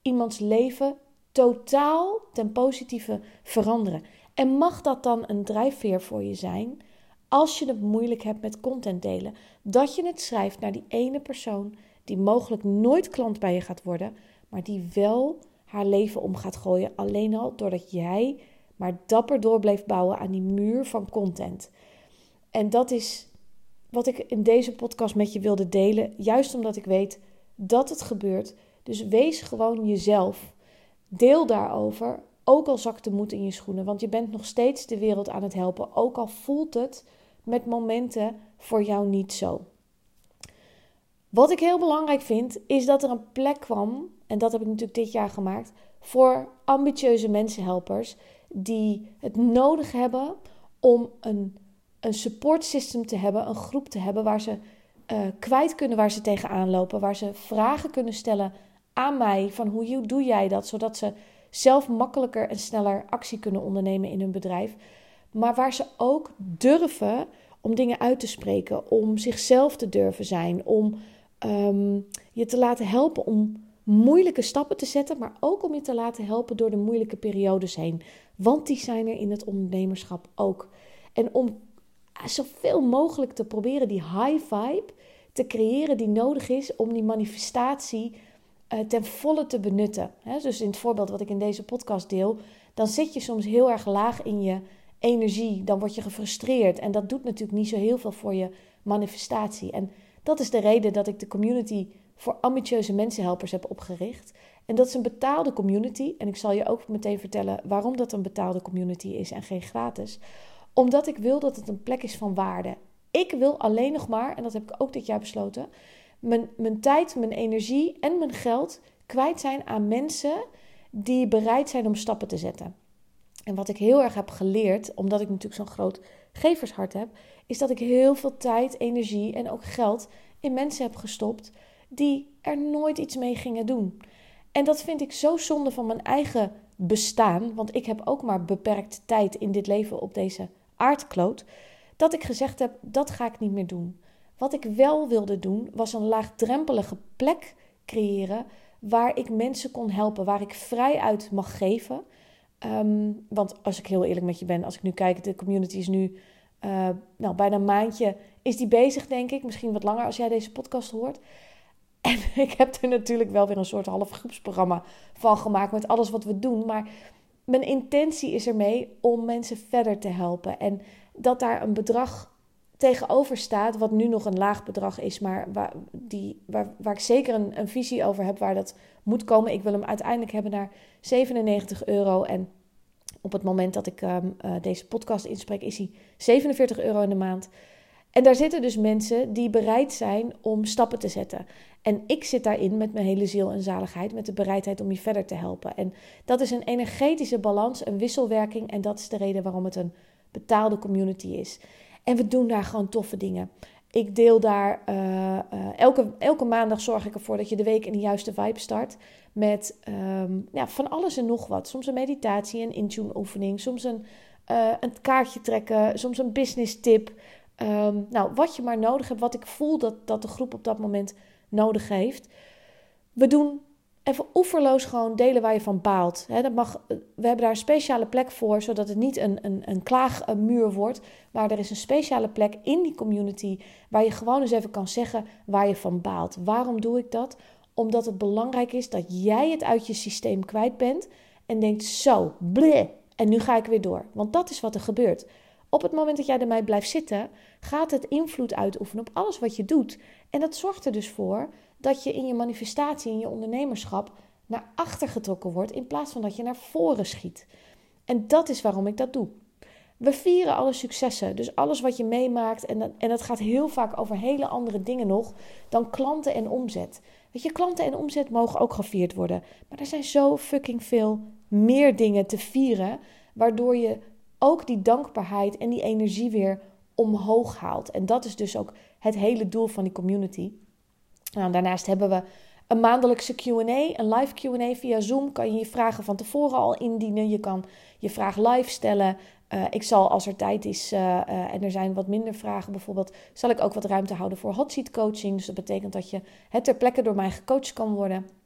iemands 0.03 0.39
leven 0.39 0.97
totaal 1.33 2.21
ten 2.33 2.53
positieve 2.53 3.21
veranderen. 3.43 4.03
En 4.35 4.49
mag 4.49 4.81
dat 4.81 5.03
dan 5.03 5.25
een 5.27 5.45
drijfveer 5.45 6.01
voor 6.01 6.23
je 6.23 6.35
zijn 6.35 6.81
als 7.29 7.59
je 7.59 7.67
het 7.67 7.81
moeilijk 7.81 8.23
hebt 8.23 8.41
met 8.41 8.61
content 8.61 9.03
delen? 9.03 9.35
Dat 9.63 9.95
je 9.95 10.07
het 10.07 10.21
schrijft 10.21 10.61
naar 10.61 10.73
die 10.73 10.85
ene 10.89 11.21
persoon 11.21 11.75
die 12.11 12.19
mogelijk 12.19 12.65
nooit 12.65 13.09
klant 13.09 13.39
bij 13.39 13.55
je 13.55 13.61
gaat 13.61 13.83
worden, 13.83 14.17
maar 14.49 14.63
die 14.63 14.89
wel 14.95 15.39
haar 15.65 15.87
leven 15.87 16.23
om 16.23 16.37
gaat 16.37 16.57
gooien. 16.57 16.93
Alleen 16.95 17.35
al 17.35 17.53
doordat 17.57 17.91
jij 17.91 18.41
maar 18.77 18.99
dapper 19.07 19.41
door 19.41 19.61
bleef 19.61 19.85
bouwen 19.85 20.19
aan 20.19 20.31
die 20.31 20.41
muur 20.41 20.85
van 20.85 21.11
content. 21.11 21.71
En 22.51 22.71
dat 22.71 22.91
is 22.91 23.29
wat 23.91 24.07
ik 24.07 24.19
in 24.19 24.43
deze 24.43 24.73
podcast 24.73 25.15
met 25.15 25.33
je 25.33 25.41
wilde 25.41 25.69
delen. 25.69 26.15
Juist 26.17 26.55
omdat 26.55 26.77
ik 26.77 26.85
weet 26.85 27.21
dat 27.55 27.89
het 27.89 28.03
gebeurt. 28.03 28.55
Dus 28.83 29.07
wees 29.07 29.41
gewoon 29.41 29.87
jezelf. 29.87 30.55
Deel 31.09 31.47
daarover. 31.47 32.23
Ook 32.45 32.67
al 32.67 32.79
zakt 32.79 33.05
de 33.05 33.11
moed 33.11 33.33
in 33.33 33.45
je 33.45 33.51
schoenen. 33.51 33.85
Want 33.85 34.01
je 34.01 34.09
bent 34.09 34.31
nog 34.31 34.45
steeds 34.45 34.87
de 34.87 34.99
wereld 34.99 35.29
aan 35.29 35.43
het 35.43 35.55
helpen. 35.55 35.97
Ook 35.97 36.19
al 36.19 36.27
voelt 36.27 36.75
het 36.75 37.05
met 37.45 37.67
momenten 37.67 38.37
voor 38.57 38.83
jou 38.83 39.07
niet 39.07 39.33
zo. 39.33 39.61
Wat 41.31 41.51
ik 41.51 41.61
heel 41.61 41.79
belangrijk 41.79 42.21
vind, 42.21 42.59
is 42.67 42.87
dat 42.87 43.03
er 43.03 43.11
een 43.11 43.33
plek 43.33 43.61
kwam, 43.61 44.09
en 44.27 44.39
dat 44.39 44.53
heb 44.53 44.61
ik 44.61 44.67
natuurlijk 44.67 44.95
dit 44.95 45.13
jaar 45.13 45.31
gemaakt, 45.31 45.73
voor 46.01 46.49
ambitieuze 46.65 47.29
mensenhelpers 47.29 48.17
die 48.49 49.13
het 49.19 49.37
nodig 49.37 49.93
hebben 49.93 50.35
om 50.81 51.11
een, 51.21 51.57
een 52.01 52.15
support 52.15 52.65
system 52.65 53.07
te 53.07 53.17
hebben, 53.17 53.49
een 53.49 53.55
groep 53.55 53.89
te 53.89 53.99
hebben 53.99 54.25
waar 54.25 54.41
ze 54.41 54.59
uh, 55.13 55.19
kwijt 55.39 55.75
kunnen 55.75 55.97
waar 55.97 56.11
ze 56.11 56.21
tegenaan 56.21 56.71
lopen, 56.71 57.01
waar 57.01 57.17
ze 57.17 57.35
vragen 57.35 57.91
kunnen 57.91 58.13
stellen 58.13 58.53
aan 58.93 59.17
mij 59.17 59.49
van 59.51 59.69
hoe 59.69 60.07
doe 60.07 60.25
jij 60.25 60.49
dat, 60.49 60.67
zodat 60.67 60.97
ze 60.97 61.13
zelf 61.51 61.89
makkelijker 61.89 62.49
en 62.49 62.59
sneller 62.59 63.05
actie 63.09 63.39
kunnen 63.39 63.63
ondernemen 63.63 64.11
in 64.11 64.21
hun 64.21 64.31
bedrijf, 64.31 64.77
maar 65.31 65.55
waar 65.55 65.73
ze 65.73 65.85
ook 65.97 66.31
durven 66.37 67.27
om 67.61 67.75
dingen 67.75 68.01
uit 68.01 68.21
te 68.21 68.27
spreken, 68.27 68.91
om 68.91 69.19
zichzelf 69.19 69.77
te 69.77 69.89
durven 69.89 70.25
zijn, 70.25 70.65
om 70.65 70.95
ehm, 71.41 72.01
je 72.33 72.47
te 72.47 72.59
laten 72.59 72.87
helpen 72.87 73.27
om 73.27 73.65
moeilijke 73.83 74.43
stappen 74.43 74.77
te 74.77 74.87
zetten, 74.87 75.19
maar 75.19 75.37
ook 75.41 75.63
om 75.63 75.75
je 75.75 75.81
te 75.81 75.95
laten 75.95 76.27
helpen 76.27 76.57
door 76.57 76.71
de 76.71 76.77
moeilijke 76.77 77.17
periodes 77.17 77.75
heen. 77.75 78.03
Want 78.37 78.67
die 78.67 78.77
zijn 78.77 79.07
er 79.07 79.17
in 79.17 79.31
het 79.31 79.45
ondernemerschap 79.45 80.29
ook. 80.35 80.69
En 81.13 81.35
om 81.35 81.59
zoveel 82.27 82.81
mogelijk 82.81 83.33
te 83.33 83.45
proberen 83.45 83.89
die 83.89 84.03
high 84.03 84.55
vibe 84.55 84.93
te 85.33 85.47
creëren 85.47 85.97
die 85.97 86.09
nodig 86.09 86.49
is 86.49 86.77
om 86.77 86.93
die 86.93 87.03
manifestatie 87.03 88.15
uh, 88.75 88.81
ten 88.81 89.05
volle 89.05 89.47
te 89.47 89.61
benutten. 89.61 90.11
dus 90.43 90.61
in 90.61 90.67
het 90.67 90.77
voorbeeld 90.77 91.11
wat 91.11 91.21
ik 91.21 91.31
in 91.31 91.39
deze 91.39 91.65
podcast 91.65 92.11
deel, 92.11 92.37
dan 92.75 92.87
zit 92.87 93.15
je 93.15 93.21
soms 93.21 93.45
heel 93.45 93.71
erg 93.71 93.87
laag 93.87 94.23
in 94.23 94.43
je 94.43 94.61
energie, 94.99 95.65
dan 95.65 95.79
word 95.79 95.95
je 95.95 96.03
gefrustreerd 96.03 96.79
en 96.79 96.93
dat 96.93 97.09
doet 97.09 97.25
natuurlijk 97.25 97.59
niet 97.59 97.69
zo 97.69 97.77
heel 97.77 97.99
veel 97.99 98.13
voor 98.13 98.35
je 98.35 98.51
manifestatie. 98.83 99.71
En 99.71 99.91
dat 100.23 100.41
is 100.41 100.51
de 100.51 100.61
reden 100.61 100.93
dat 100.93 101.07
ik 101.07 101.19
de 101.19 101.27
community 101.27 101.89
voor 102.17 102.37
ambitieuze 102.41 102.93
mensenhelpers 102.93 103.51
heb 103.51 103.71
opgericht. 103.71 104.33
En 104.67 104.75
dat 104.75 104.87
is 104.87 104.95
een 104.95 105.03
betaalde 105.03 105.53
community. 105.53 106.15
En 106.19 106.29
ik 106.29 106.37
zal 106.37 106.53
je 106.53 106.69
ook 106.69 106.89
meteen 106.89 107.19
vertellen 107.19 107.61
waarom 107.65 107.97
dat 107.97 108.13
een 108.13 108.23
betaalde 108.23 108.63
community 108.63 109.09
is 109.09 109.31
en 109.31 109.43
geen 109.43 109.63
gratis. 109.63 110.19
Omdat 110.75 111.07
ik 111.07 111.17
wil 111.17 111.39
dat 111.39 111.57
het 111.57 111.69
een 111.69 111.83
plek 111.83 112.03
is 112.03 112.17
van 112.17 112.35
waarde. 112.35 112.77
Ik 113.11 113.33
wil 113.39 113.61
alleen 113.61 113.93
nog 113.93 114.09
maar, 114.09 114.37
en 114.37 114.43
dat 114.43 114.53
heb 114.53 114.63
ik 114.63 114.75
ook 114.79 114.93
dit 114.93 115.07
jaar 115.07 115.19
besloten, 115.19 115.69
mijn, 116.19 116.51
mijn 116.57 116.81
tijd, 116.81 117.17
mijn 117.17 117.33
energie 117.33 117.97
en 118.01 118.19
mijn 118.19 118.33
geld 118.33 118.81
kwijt 119.07 119.41
zijn 119.41 119.67
aan 119.67 119.89
mensen 119.89 120.45
die 120.91 121.29
bereid 121.29 121.69
zijn 121.69 121.87
om 121.87 121.95
stappen 121.95 122.29
te 122.29 122.37
zetten. 122.37 122.75
En 123.45 123.55
wat 123.55 123.69
ik 123.69 123.77
heel 123.77 124.03
erg 124.03 124.15
heb 124.15 124.31
geleerd, 124.31 124.95
omdat 124.95 125.21
ik 125.21 125.29
natuurlijk 125.29 125.55
zo'n 125.55 125.67
groot 125.67 126.01
gevershart 126.33 126.93
heb, 126.93 127.09
is 127.51 127.59
dat 127.59 127.71
ik 127.71 127.79
heel 127.79 128.15
veel 128.15 128.37
tijd, 128.37 128.81
energie 128.81 129.33
en 129.35 129.51
ook 129.51 129.65
geld 129.65 130.09
in 130.41 130.53
mensen 130.53 130.83
heb 130.83 130.97
gestopt 130.97 131.53
die 131.89 132.35
er 132.41 132.59
nooit 132.59 132.99
iets 132.99 133.17
mee 133.17 133.37
gingen 133.37 133.67
doen. 133.67 134.01
En 134.53 134.65
dat 134.65 134.83
vind 134.83 135.01
ik 135.01 135.13
zo 135.13 135.37
zonde 135.37 135.71
van 135.71 135.87
mijn 135.87 136.03
eigen 136.03 136.53
bestaan, 136.77 137.55
want 137.55 137.75
ik 137.75 137.87
heb 137.87 138.01
ook 138.05 138.23
maar 138.23 138.45
beperkt 138.45 139.03
tijd 139.05 139.35
in 139.35 139.53
dit 139.53 139.67
leven 139.67 140.01
op 140.01 140.15
deze 140.15 140.49
aardkloot, 140.77 141.45
dat 141.97 142.13
ik 142.13 142.25
gezegd 142.25 142.59
heb: 142.59 142.79
dat 142.81 143.11
ga 143.11 143.27
ik 143.27 143.39
niet 143.39 143.53
meer 143.53 143.67
doen. 143.67 144.01
Wat 144.39 144.53
ik 144.53 144.65
wel 144.65 145.09
wilde 145.09 145.39
doen, 145.39 145.71
was 145.75 145.93
een 145.93 146.07
laagdrempelige 146.07 146.97
plek 147.17 147.55
creëren 147.85 148.47
waar 148.79 149.17
ik 149.17 149.31
mensen 149.31 149.71
kon 149.71 149.91
helpen, 149.91 150.25
waar 150.25 150.41
ik 150.41 150.55
vrij 150.55 150.99
uit 150.99 151.31
mag 151.31 151.59
geven. 151.59 152.03
Ehm, 152.59 153.13
want 153.29 153.63
als 153.63 153.79
ik 153.79 153.87
heel 153.87 154.05
eerlijk 154.05 154.27
met 154.27 154.39
je 154.39 154.45
ben, 154.45 154.65
als 154.65 154.77
ik 154.77 154.83
nu 154.83 154.91
kijk, 154.91 155.25
de 155.25 155.35
community 155.35 155.79
is 155.79 155.89
nu 155.89 156.19
uh, 156.65 156.89
nou, 157.17 157.35
bijna 157.35 157.57
een 157.57 157.65
maandje 157.65 158.17
is 158.43 158.57
die 158.57 158.69
bezig, 158.69 159.07
denk 159.07 159.31
ik. 159.31 159.45
Misschien 159.45 159.73
wat 159.73 159.83
langer 159.83 160.05
als 160.05 160.17
jij 160.17 160.29
deze 160.29 160.53
podcast 160.53 160.91
hoort. 160.91 161.19
En 162.01 162.19
ik 162.35 162.53
heb 162.53 162.77
er 162.81 162.89
natuurlijk 162.89 163.31
wel 163.31 163.47
weer 163.47 163.57
een 163.57 163.65
soort 163.65 163.87
half 163.87 164.11
groepsprogramma 164.11 164.83
van 165.13 165.39
gemaakt 165.39 165.73
met 165.73 165.89
alles 165.89 166.11
wat 166.11 166.25
we 166.25 166.39
doen. 166.39 166.67
Maar 166.67 166.89
mijn 167.45 167.63
intentie 167.63 168.33
is 168.33 168.47
ermee 168.47 168.97
om 169.01 169.25
mensen 169.25 169.57
verder 169.57 169.99
te 169.99 170.09
helpen. 170.09 170.59
En 170.59 170.81
dat 171.15 171.41
daar 171.41 171.63
een 171.63 171.73
bedrag 171.73 172.33
tegenover 172.77 173.37
staat, 173.37 173.79
wat 173.79 173.91
nu 173.91 174.09
nog 174.09 174.25
een 174.25 174.39
laag 174.39 174.65
bedrag 174.65 175.01
is, 175.01 175.19
maar 175.19 175.49
waar, 175.53 175.73
die, 175.93 176.43
waar, 176.47 176.75
waar 176.77 176.95
ik 176.95 177.01
zeker 177.01 177.35
een, 177.35 177.59
een 177.59 177.69
visie 177.69 178.05
over 178.05 178.25
heb 178.25 178.39
waar 178.39 178.55
dat 178.55 178.77
moet 179.03 179.25
komen. 179.25 179.53
Ik 179.53 179.63
wil 179.63 179.73
hem 179.73 179.85
uiteindelijk 179.85 180.33
hebben 180.33 180.53
naar 180.53 180.71
97 181.01 181.87
euro. 181.87 182.23
En 182.23 182.49
op 183.21 183.33
het 183.33 183.43
moment 183.43 183.75
dat 183.75 183.87
ik 183.87 184.03
um, 184.03 184.37
uh, 184.45 184.55
deze 184.61 184.87
podcast 184.87 185.25
inspreek, 185.25 185.63
is 185.63 185.79
hij 185.79 185.91
47 186.17 186.81
euro 186.81 187.01
in 187.01 187.09
de 187.09 187.15
maand. 187.15 187.49
En 188.11 188.23
daar 188.23 188.35
zitten 188.35 188.63
dus 188.63 188.77
mensen 188.77 189.33
die 189.33 189.51
bereid 189.51 189.93
zijn 189.93 190.33
om 190.41 190.65
stappen 190.65 190.99
te 190.99 191.09
zetten. 191.09 191.47
En 191.83 192.03
ik 192.07 192.25
zit 192.25 192.45
daarin 192.45 192.77
met 192.77 192.93
mijn 192.93 193.07
hele 193.07 193.27
ziel 193.27 193.51
en 193.51 193.63
zaligheid, 193.63 194.13
met 194.13 194.27
de 194.27 194.33
bereidheid 194.33 194.81
om 194.81 194.91
je 194.91 194.99
verder 194.99 195.25
te 195.25 195.35
helpen. 195.35 195.77
En 195.77 195.95
dat 196.25 196.41
is 196.41 196.51
een 196.51 196.63
energetische 196.63 197.39
balans, 197.39 197.87
een 197.87 197.99
wisselwerking. 197.99 198.71
En 198.71 198.81
dat 198.81 198.99
is 198.99 199.09
de 199.09 199.17
reden 199.17 199.43
waarom 199.43 199.65
het 199.65 199.77
een 199.77 199.93
betaalde 200.31 200.79
community 200.79 201.27
is. 201.29 201.61
En 202.05 202.17
we 202.17 202.29
doen 202.29 202.49
daar 202.49 202.65
gewoon 202.65 202.89
toffe 202.89 203.17
dingen. 203.17 203.51
Ik 203.91 204.15
deel 204.17 204.41
daar 204.41 204.83
uh, 204.89 204.95
uh, 204.97 205.39
elke, 205.77 206.13
elke 206.19 206.45
maandag 206.45 206.81
zorg 206.81 207.07
ik 207.07 207.15
ervoor 207.15 207.37
dat 207.37 207.49
je 207.49 207.57
de 207.57 207.63
week 207.63 207.87
in 207.87 207.93
de 207.93 207.99
juiste 207.99 208.33
vibe 208.33 208.59
start. 208.59 208.97
Met 209.33 209.79
ja, 210.53 210.67
van 210.67 210.91
alles 210.91 211.17
en 211.17 211.27
nog 211.27 211.47
wat. 211.47 211.69
Soms 211.69 211.87
een 211.87 211.95
meditatie, 211.95 212.63
een 212.63 212.73
intune 212.73 213.17
oefening. 213.17 213.61
Soms 213.61 213.85
een, 213.85 214.05
uh, 214.51 214.73
een 214.81 214.93
kaartje 215.01 215.41
trekken. 215.41 215.99
Soms 215.99 216.19
een 216.19 216.33
business 216.33 216.81
tip. 216.81 217.13
Um, 217.57 218.07
nou, 218.11 218.31
wat 218.35 218.57
je 218.57 218.63
maar 218.63 218.79
nodig 218.79 219.09
hebt. 219.09 219.21
Wat 219.21 219.35
ik 219.35 219.47
voel 219.47 219.79
dat, 219.79 220.07
dat 220.07 220.23
de 220.23 220.29
groep 220.29 220.55
op 220.55 220.65
dat 220.65 220.79
moment 220.79 221.15
nodig 221.49 221.89
heeft. 221.89 222.29
We 223.13 223.27
doen 223.27 223.61
even 224.11 224.27
oeverloos 224.35 224.85
gewoon 224.85 225.17
delen 225.17 225.43
waar 225.43 225.53
je 225.53 225.61
van 225.61 225.81
baalt. 225.81 226.27
dat 226.43 226.55
mag, 226.55 226.85
we 226.89 227.27
hebben 227.27 227.37
daar 227.37 227.51
een 227.51 227.57
speciale 227.57 228.07
plek 228.07 228.31
voor, 228.31 228.63
zodat 228.63 228.89
het 228.89 228.97
niet 228.97 229.17
een, 229.17 229.39
een, 229.43 229.63
een 229.65 229.83
klaagmuur 229.83 230.73
wordt. 230.73 231.01
Maar 231.31 231.51
er 231.51 231.59
is 231.59 231.71
een 231.71 231.77
speciale 231.77 232.29
plek 232.29 232.55
in 232.63 232.83
die 232.83 232.95
community 232.95 233.59
waar 233.91 234.05
je 234.05 234.11
gewoon 234.11 234.41
eens 234.41 234.51
even 234.51 234.71
kan 234.71 234.89
zeggen 234.89 235.25
waar 235.47 235.69
je 235.69 235.77
van 235.77 236.01
baalt. 236.01 236.37
Waarom 236.45 236.81
doe 236.81 236.99
ik 236.99 237.11
dat? 237.11 237.37
Omdat 237.75 238.07
het 238.07 238.19
belangrijk 238.19 238.73
is 238.73 238.91
dat 238.91 239.05
jij 239.09 239.51
het 239.51 239.65
uit 239.65 239.87
je 239.87 239.95
systeem 239.95 240.45
kwijt 240.45 240.77
bent 240.77 241.09
en 241.47 241.61
denkt 241.61 241.85
zo, 241.85 242.33
bleh, 242.39 242.87
en 243.17 243.29
nu 243.29 243.39
ga 243.39 243.57
ik 243.57 243.67
weer 243.67 243.81
door. 243.81 244.05
Want 244.13 244.33
dat 244.33 244.51
is 244.51 244.61
wat 244.61 244.75
er 244.75 244.81
gebeurt. 244.81 245.27
Op 245.69 245.83
het 245.83 245.93
moment 245.93 246.17
dat 246.17 246.27
jij 246.27 246.39
ermee 246.39 246.65
blijft 246.65 246.89
zitten, 246.89 247.31
gaat 247.61 247.91
het 247.91 248.05
invloed 248.05 248.55
uitoefenen 248.55 249.07
op 249.07 249.11
alles 249.13 249.39
wat 249.39 249.57
je 249.57 249.65
doet. 249.65 249.99
En 250.31 250.41
dat 250.41 250.55
zorgt 250.55 250.85
er 250.85 250.93
dus 250.93 251.11
voor 251.11 251.49
dat 251.81 252.05
je 252.05 252.13
in 252.13 252.27
je 252.27 252.35
manifestatie, 252.35 253.13
in 253.13 253.19
je 253.19 253.29
ondernemerschap, 253.29 254.13
naar 254.47 254.73
achter 254.75 255.09
getrokken 255.09 255.51
wordt 255.51 255.73
in 255.73 255.87
plaats 255.87 256.13
van 256.13 256.23
dat 256.23 256.37
je 256.37 256.43
naar 256.43 256.57
voren 256.57 257.07
schiet. 257.07 257.47
En 258.05 258.29
dat 258.29 258.49
is 258.49 258.63
waarom 258.63 258.87
ik 258.87 258.97
dat 258.97 259.13
doe. 259.13 259.29
We 259.97 260.13
vieren 260.13 260.57
alle 260.57 260.73
successen, 260.73 261.37
dus 261.37 261.55
alles 261.55 261.81
wat 261.81 261.97
je 261.97 262.05
meemaakt. 262.05 262.65
En 262.65 262.79
dat, 262.79 262.91
en 262.99 263.09
dat 263.09 263.23
gaat 263.23 263.39
heel 263.39 263.69
vaak 263.69 264.01
over 264.01 264.17
hele 264.17 264.47
andere 264.49 264.83
dingen 264.83 265.07
nog 265.07 265.35
dan 265.69 265.91
klanten 265.91 266.35
en 266.35 266.49
omzet. 266.49 267.01
Weet 267.31 267.43
je, 267.43 267.53
klanten 267.53 267.85
en 267.85 267.97
omzet 267.97 268.31
mogen 268.31 268.61
ook 268.61 268.73
gevierd 268.73 269.15
worden. 269.15 269.43
Maar 269.69 269.79
er 269.79 269.87
zijn 269.87 270.05
zo 270.05 270.37
fucking 270.37 270.85
veel 270.85 271.21
meer 271.49 271.97
dingen 271.97 272.27
te 272.27 272.39
vieren, 272.39 272.99
waardoor 273.35 273.77
je 273.77 273.99
ook 274.39 274.67
die 274.67 274.83
dankbaarheid 274.83 275.57
en 275.57 275.71
die 275.71 275.83
energie 275.83 276.31
weer 276.31 276.61
omhoog 276.95 277.59
haalt. 277.59 277.91
En 277.91 278.07
dat 278.07 278.25
is 278.25 278.37
dus 278.37 278.57
ook 278.57 278.73
het 278.99 279.15
hele 279.15 279.49
doel 279.49 279.67
van 279.67 279.85
die 279.85 279.93
community. 279.93 280.53
Nou, 281.31 281.53
daarnaast 281.53 281.87
hebben 281.87 282.09
we 282.09 282.23
een 282.67 282.81
maandelijkse 282.81 283.35
QA, 283.35 284.01
een 284.01 284.15
live 284.15 284.35
QA 284.35 284.75
via 284.75 285.01
Zoom. 285.01 285.33
Kan 285.33 285.53
je 285.53 285.59
je 285.59 285.67
vragen 285.67 286.05
van 286.05 286.17
tevoren 286.17 286.59
al 286.59 286.75
indienen. 286.75 287.29
Je 287.29 287.41
kan 287.41 287.65
je 287.99 288.11
vraag 288.11 288.37
live 288.37 288.71
stellen. 288.71 289.17
Uh, 289.55 289.65
ik 289.71 289.83
zal 289.83 290.11
als 290.11 290.27
er 290.27 290.37
tijd 290.37 290.65
is 290.65 290.93
uh, 290.93 291.01
uh, 291.01 291.55
en 291.55 291.63
er 291.63 291.71
zijn 291.71 291.95
wat 291.95 292.07
minder 292.07 292.35
vragen 292.35 292.73
bijvoorbeeld, 292.73 293.13
zal 293.33 293.51
ik 293.51 293.61
ook 293.61 293.75
wat 293.75 293.85
ruimte 293.85 294.15
houden 294.15 294.39
voor 294.39 294.55
hot 294.55 294.73
seat 294.73 294.91
coaching. 294.91 295.37
Dus 295.37 295.47
dat 295.47 295.55
betekent 295.55 295.93
dat 295.93 296.11
je 296.11 296.21
het 296.49 296.65
ter 296.65 296.75
plekke 296.75 297.03
door 297.03 297.15
mij 297.15 297.31
gecoacht 297.31 297.73
kan 297.73 297.95
worden. 297.95 298.40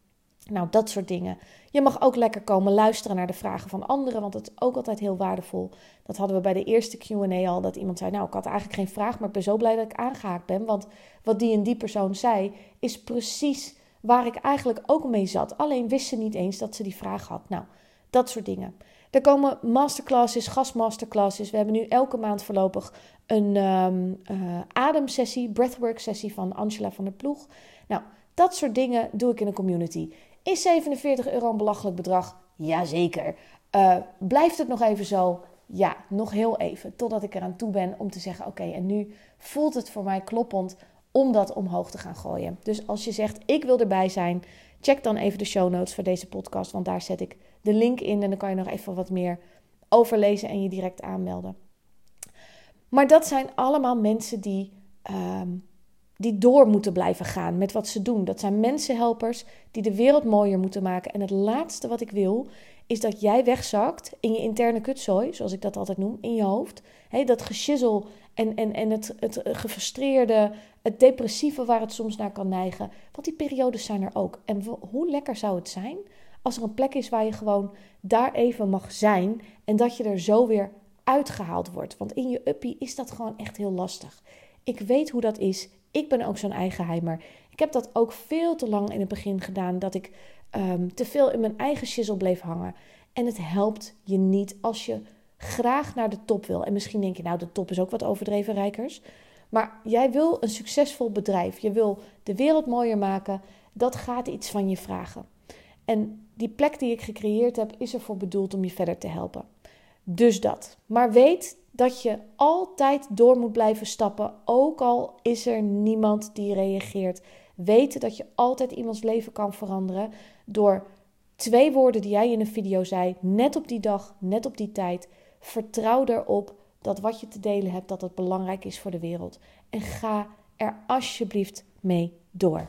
Nou, 0.51 0.67
dat 0.71 0.91
soort 0.91 1.09
dingen. 1.09 1.39
Je 1.71 1.83
mag 1.83 2.01
ook 2.01 2.17
lekker 2.17 2.43
komen 2.43 2.73
luisteren 2.73 3.17
naar 3.17 3.27
de 3.27 3.33
vragen 3.33 3.71
van 3.71 3.87
anderen, 3.87 4.21
want 4.21 4.33
dat 4.33 4.43
is 4.43 4.55
ook 4.59 4.77
altijd 4.77 4.99
heel 4.99 5.17
waardevol. 5.17 5.71
Dat 6.03 6.17
hadden 6.17 6.37
we 6.37 6.43
bij 6.43 6.53
de 6.53 6.65
eerste 6.65 6.97
QA 6.97 7.49
al, 7.49 7.61
dat 7.61 7.77
iemand 7.77 7.99
zei: 7.99 8.11
Nou, 8.11 8.27
ik 8.27 8.33
had 8.33 8.47
eigenlijk 8.47 8.77
geen 8.77 8.89
vraag, 8.89 9.19
maar 9.19 9.29
ik 9.29 9.35
ben 9.35 9.43
zo 9.43 9.57
blij 9.57 9.77
dat 9.77 9.85
ik 9.85 9.95
aangehaakt 9.95 10.47
ben. 10.47 10.65
Want 10.65 10.87
wat 11.23 11.39
die 11.39 11.53
en 11.53 11.63
die 11.63 11.77
persoon 11.77 12.15
zei, 12.15 12.53
is 12.79 13.03
precies 13.03 13.77
waar 14.01 14.27
ik 14.27 14.35
eigenlijk 14.35 14.83
ook 14.87 15.05
mee 15.05 15.27
zat. 15.27 15.59
Alleen 15.59 15.89
wist 15.89 16.07
ze 16.07 16.17
niet 16.17 16.35
eens 16.35 16.59
dat 16.59 16.75
ze 16.75 16.83
die 16.83 16.97
vraag 16.97 17.29
had. 17.29 17.49
Nou, 17.49 17.65
dat 18.11 18.31
soort 18.31 18.45
dingen. 18.45 18.75
Er 19.11 19.21
komen 19.21 19.59
masterclasses, 19.63 20.47
gastmasterclasses. 20.47 21.51
We 21.51 21.57
hebben 21.57 21.75
nu 21.75 21.87
elke 21.87 22.17
maand 22.17 22.43
voorlopig 22.43 22.93
een 23.27 23.57
um, 23.57 24.21
uh, 24.31 24.61
ademsessie, 24.73 25.51
breathwork 25.51 25.99
sessie 25.99 26.35
van 26.35 26.53
Angela 26.53 26.91
van 26.91 27.05
der 27.05 27.13
Ploeg. 27.13 27.47
Nou, 27.89 28.03
dat 28.35 28.57
soort 28.57 28.75
dingen 28.75 29.09
doe 29.13 29.33
ik 29.33 29.41
in 29.41 29.47
een 29.47 29.53
community. 29.53 30.13
Is 30.45 30.63
47 30.63 31.31
euro 31.31 31.51
een 31.51 31.57
belachelijk 31.57 31.97
bedrag? 31.97 32.41
Jazeker. 32.57 33.35
Uh, 33.77 33.97
blijft 34.19 34.59
het 34.59 34.69
nog 34.69 34.81
even 34.81 35.05
zo? 35.05 35.41
Ja, 35.67 35.97
nog 36.09 36.31
heel 36.31 36.59
even. 36.59 36.97
Totdat 36.97 37.23
ik 37.23 37.35
eraan 37.35 37.57
toe 37.57 37.71
ben 37.71 37.95
om 37.99 38.11
te 38.11 38.19
zeggen: 38.19 38.47
oké, 38.47 38.63
en 38.63 38.87
nu 38.87 39.15
voelt 39.39 39.75
het 39.75 39.91
voor 39.91 40.05
mij 40.05 40.21
kloppend 40.21 40.77
om 41.11 41.33
dat 41.33 41.53
omhoog 41.53 41.91
te 41.91 41.99
gaan 41.99 42.17
gooien. 42.17 42.59
Dus 42.63 42.87
als 42.87 43.05
je 43.05 43.13
zegt: 43.13 43.39
ik 43.47 43.65
wil 43.65 43.81
erbij 43.81 44.09
zijn, 44.09 44.43
check 44.81 45.03
dan 45.03 45.17
even 45.17 45.39
de 45.39 45.45
show 45.45 45.71
notes 45.71 45.95
voor 45.95 46.05
deze 46.05 46.29
podcast, 46.29 46.71
want 46.73 46.85
daar 46.85 47.03
zet 47.03 47.21
ik 47.21 47.37
de 47.61 47.73
link 47.73 48.01
in 48.01 48.23
en 48.23 48.29
dan 48.29 48.39
kan 48.39 48.51
je 48.51 48.57
nog 48.57 48.69
even 48.69 48.95
wat 48.95 49.11
meer 49.11 49.39
overlezen 49.89 50.49
en 50.49 50.63
je 50.63 50.69
direct 50.69 51.03
aanmelden. 51.03 51.57
Maar 52.89 53.07
dat 53.07 53.27
zijn 53.27 53.55
allemaal 53.55 53.97
mensen 53.97 54.41
die. 54.41 54.73
Um, 55.11 55.73
die 56.17 56.39
door 56.39 56.67
moeten 56.67 56.93
blijven 56.93 57.25
gaan 57.25 57.59
met 57.59 57.73
wat 57.73 57.89
ze 57.89 58.03
doen. 58.03 58.25
Dat 58.25 58.41
zijn 58.41 58.61
mensenhelpers 58.61 59.45
die 59.71 59.83
de 59.83 59.95
wereld 59.95 60.25
mooier 60.25 60.59
moeten 60.59 60.83
maken. 60.83 61.13
En 61.13 61.21
het 61.21 61.31
laatste 61.31 61.89
wat 61.89 62.01
ik 62.01 62.11
wil, 62.11 62.47
is 62.87 63.01
dat 63.01 63.21
jij 63.21 63.45
wegzakt 63.45 64.13
in 64.21 64.33
je 64.33 64.39
interne 64.39 64.81
kutzooi, 64.81 65.35
zoals 65.35 65.53
ik 65.53 65.63
dat 65.63 65.77
altijd 65.77 65.99
noem, 65.99 66.19
in 66.21 66.35
je 66.35 66.43
hoofd. 66.43 66.83
He, 67.09 67.25
dat 67.25 67.43
geschizzel 67.43 68.07
en, 68.35 68.57
en, 68.57 68.73
en 68.73 68.91
het, 68.91 69.15
het 69.19 69.41
gefrustreerde, 69.43 70.53
het 70.83 71.01
depressieve 71.01 71.65
waar 71.65 71.81
het 71.81 71.93
soms 71.93 72.17
naar 72.17 72.33
kan 72.33 72.49
neigen. 72.49 72.91
Want 73.13 73.25
die 73.25 73.35
periodes 73.35 73.85
zijn 73.85 74.03
er 74.03 74.11
ook. 74.13 74.41
En 74.45 74.65
hoe 74.91 75.11
lekker 75.11 75.37
zou 75.37 75.57
het 75.57 75.69
zijn 75.69 75.97
als 76.45 76.57
er 76.57 76.63
een 76.63 76.75
plek 76.75 76.95
is 76.95 77.09
waar 77.09 77.25
je 77.25 77.33
gewoon 77.33 77.71
daar 78.01 78.33
even 78.33 78.69
mag 78.69 78.93
zijn 78.93 79.41
en 79.65 79.77
dat 79.77 79.97
je 79.97 80.05
er 80.05 80.21
zo 80.21 80.47
weer 80.47 80.73
uitgehaald 81.05 81.73
wordt. 81.73 81.97
Want 81.97 82.13
in 82.13 82.29
je 82.31 82.41
uppie 82.45 82.77
is 82.79 82.95
dat 82.95 83.11
gewoon 83.11 83.39
echt 83.39 83.57
heel 83.57 83.73
lastig. 83.73 84.23
Ik 84.65 84.81
weet 84.81 85.11
hoe 85.11 85.21
dat 85.21 85.39
is. 85.39 85.69
Ik 85.95 86.09
ben 86.09 86.23
ook 86.23 86.39
zo'n 86.39 86.53
eigenheimer. 86.53 87.23
Ik 87.51 87.59
heb 87.59 87.73
dat 87.73 87.91
ook 87.93 88.13
veel 88.13 88.57
te 88.57 88.69
lang 88.69 88.93
in 88.93 89.01
het 89.01 89.09
begin 89.09 89.41
gedaan, 89.41 89.79
dat 89.79 89.95
ik 89.95 90.11
um, 90.57 90.95
te 90.95 91.05
veel 91.05 91.31
in 91.31 91.41
mijn 91.41 91.59
eigen 91.59 91.87
shizzle 91.87 92.17
bleef 92.17 92.41
hangen. 92.41 92.75
En 93.13 93.27
het 93.27 93.39
helpt 93.41 93.95
je 94.03 94.17
niet 94.17 94.57
als 94.61 94.87
je 94.87 95.01
graag 95.37 95.95
naar 95.95 96.11
de 96.11 96.25
top 96.25 96.47
wil. 96.47 96.65
En 96.65 96.73
misschien 96.73 97.01
denk 97.01 97.17
je, 97.17 97.23
nou, 97.23 97.39
de 97.39 97.53
top 97.53 97.71
is 97.71 97.81
ook 97.81 97.91
wat 97.91 98.05
overdreven, 98.05 98.55
rijkers. 98.55 99.01
Maar 99.49 99.81
jij 99.85 100.11
wil 100.11 100.37
een 100.41 100.49
succesvol 100.49 101.11
bedrijf. 101.11 101.59
Je 101.59 101.71
wil 101.71 101.99
de 102.23 102.35
wereld 102.35 102.67
mooier 102.67 102.99
maken. 102.99 103.41
Dat 103.73 103.97
gaat 103.97 104.29
iets 104.29 104.51
van 104.51 104.69
je 104.69 104.77
vragen. 104.77 105.27
En 105.85 106.27
die 106.35 106.49
plek 106.49 106.79
die 106.79 106.93
ik 106.93 107.01
gecreëerd 107.01 107.57
heb, 107.57 107.73
is 107.79 107.95
ervoor 107.95 108.17
bedoeld 108.17 108.55
om 108.55 108.65
je 108.65 108.71
verder 108.71 108.99
te 108.99 109.09
helpen. 109.09 109.45
Dus 110.05 110.41
dat. 110.41 110.79
Maar 110.87 111.13
weet 111.13 111.59
dat 111.71 112.03
je 112.03 112.19
altijd 112.37 113.07
door 113.11 113.39
moet 113.39 113.53
blijven 113.53 113.87
stappen, 113.87 114.35
ook 114.45 114.81
al 114.81 115.15
is 115.23 115.47
er 115.47 115.63
niemand 115.63 116.31
die 116.35 116.55
reageert. 116.55 117.23
Weten 117.55 118.01
dat 118.01 118.17
je 118.17 118.27
altijd 118.35 118.73
iemands 118.73 119.03
leven 119.03 119.33
kan 119.33 119.53
veranderen 119.53 120.11
door 120.45 120.87
twee 121.37 121.73
woorden 121.73 122.01
die 122.01 122.11
jij 122.11 122.33
in 122.33 122.41
een 122.41 122.47
video 122.47 122.85
zei, 122.85 123.17
net 123.21 123.57
op 123.57 123.69
die 123.69 123.81
dag, 123.81 124.15
net 124.19 124.47
op 124.47 124.57
die 124.57 124.73
tijd. 124.73 125.09
Vertrouw 125.41 126.05
erop 126.05 126.55
dat 126.81 127.01
wat 127.01 127.21
je 127.21 127.29
te 127.29 127.41
delen 127.41 127.73
hebt, 127.73 127.89
dat 127.89 128.01
het 128.01 128.15
belangrijk 128.15 128.65
is 128.65 128.81
voor 128.81 128.91
de 128.91 128.99
wereld. 128.99 129.39
En 129.71 129.81
ga 129.81 130.27
er 130.57 130.77
alsjeblieft 130.87 131.65
mee 131.81 132.13
door. 132.31 132.69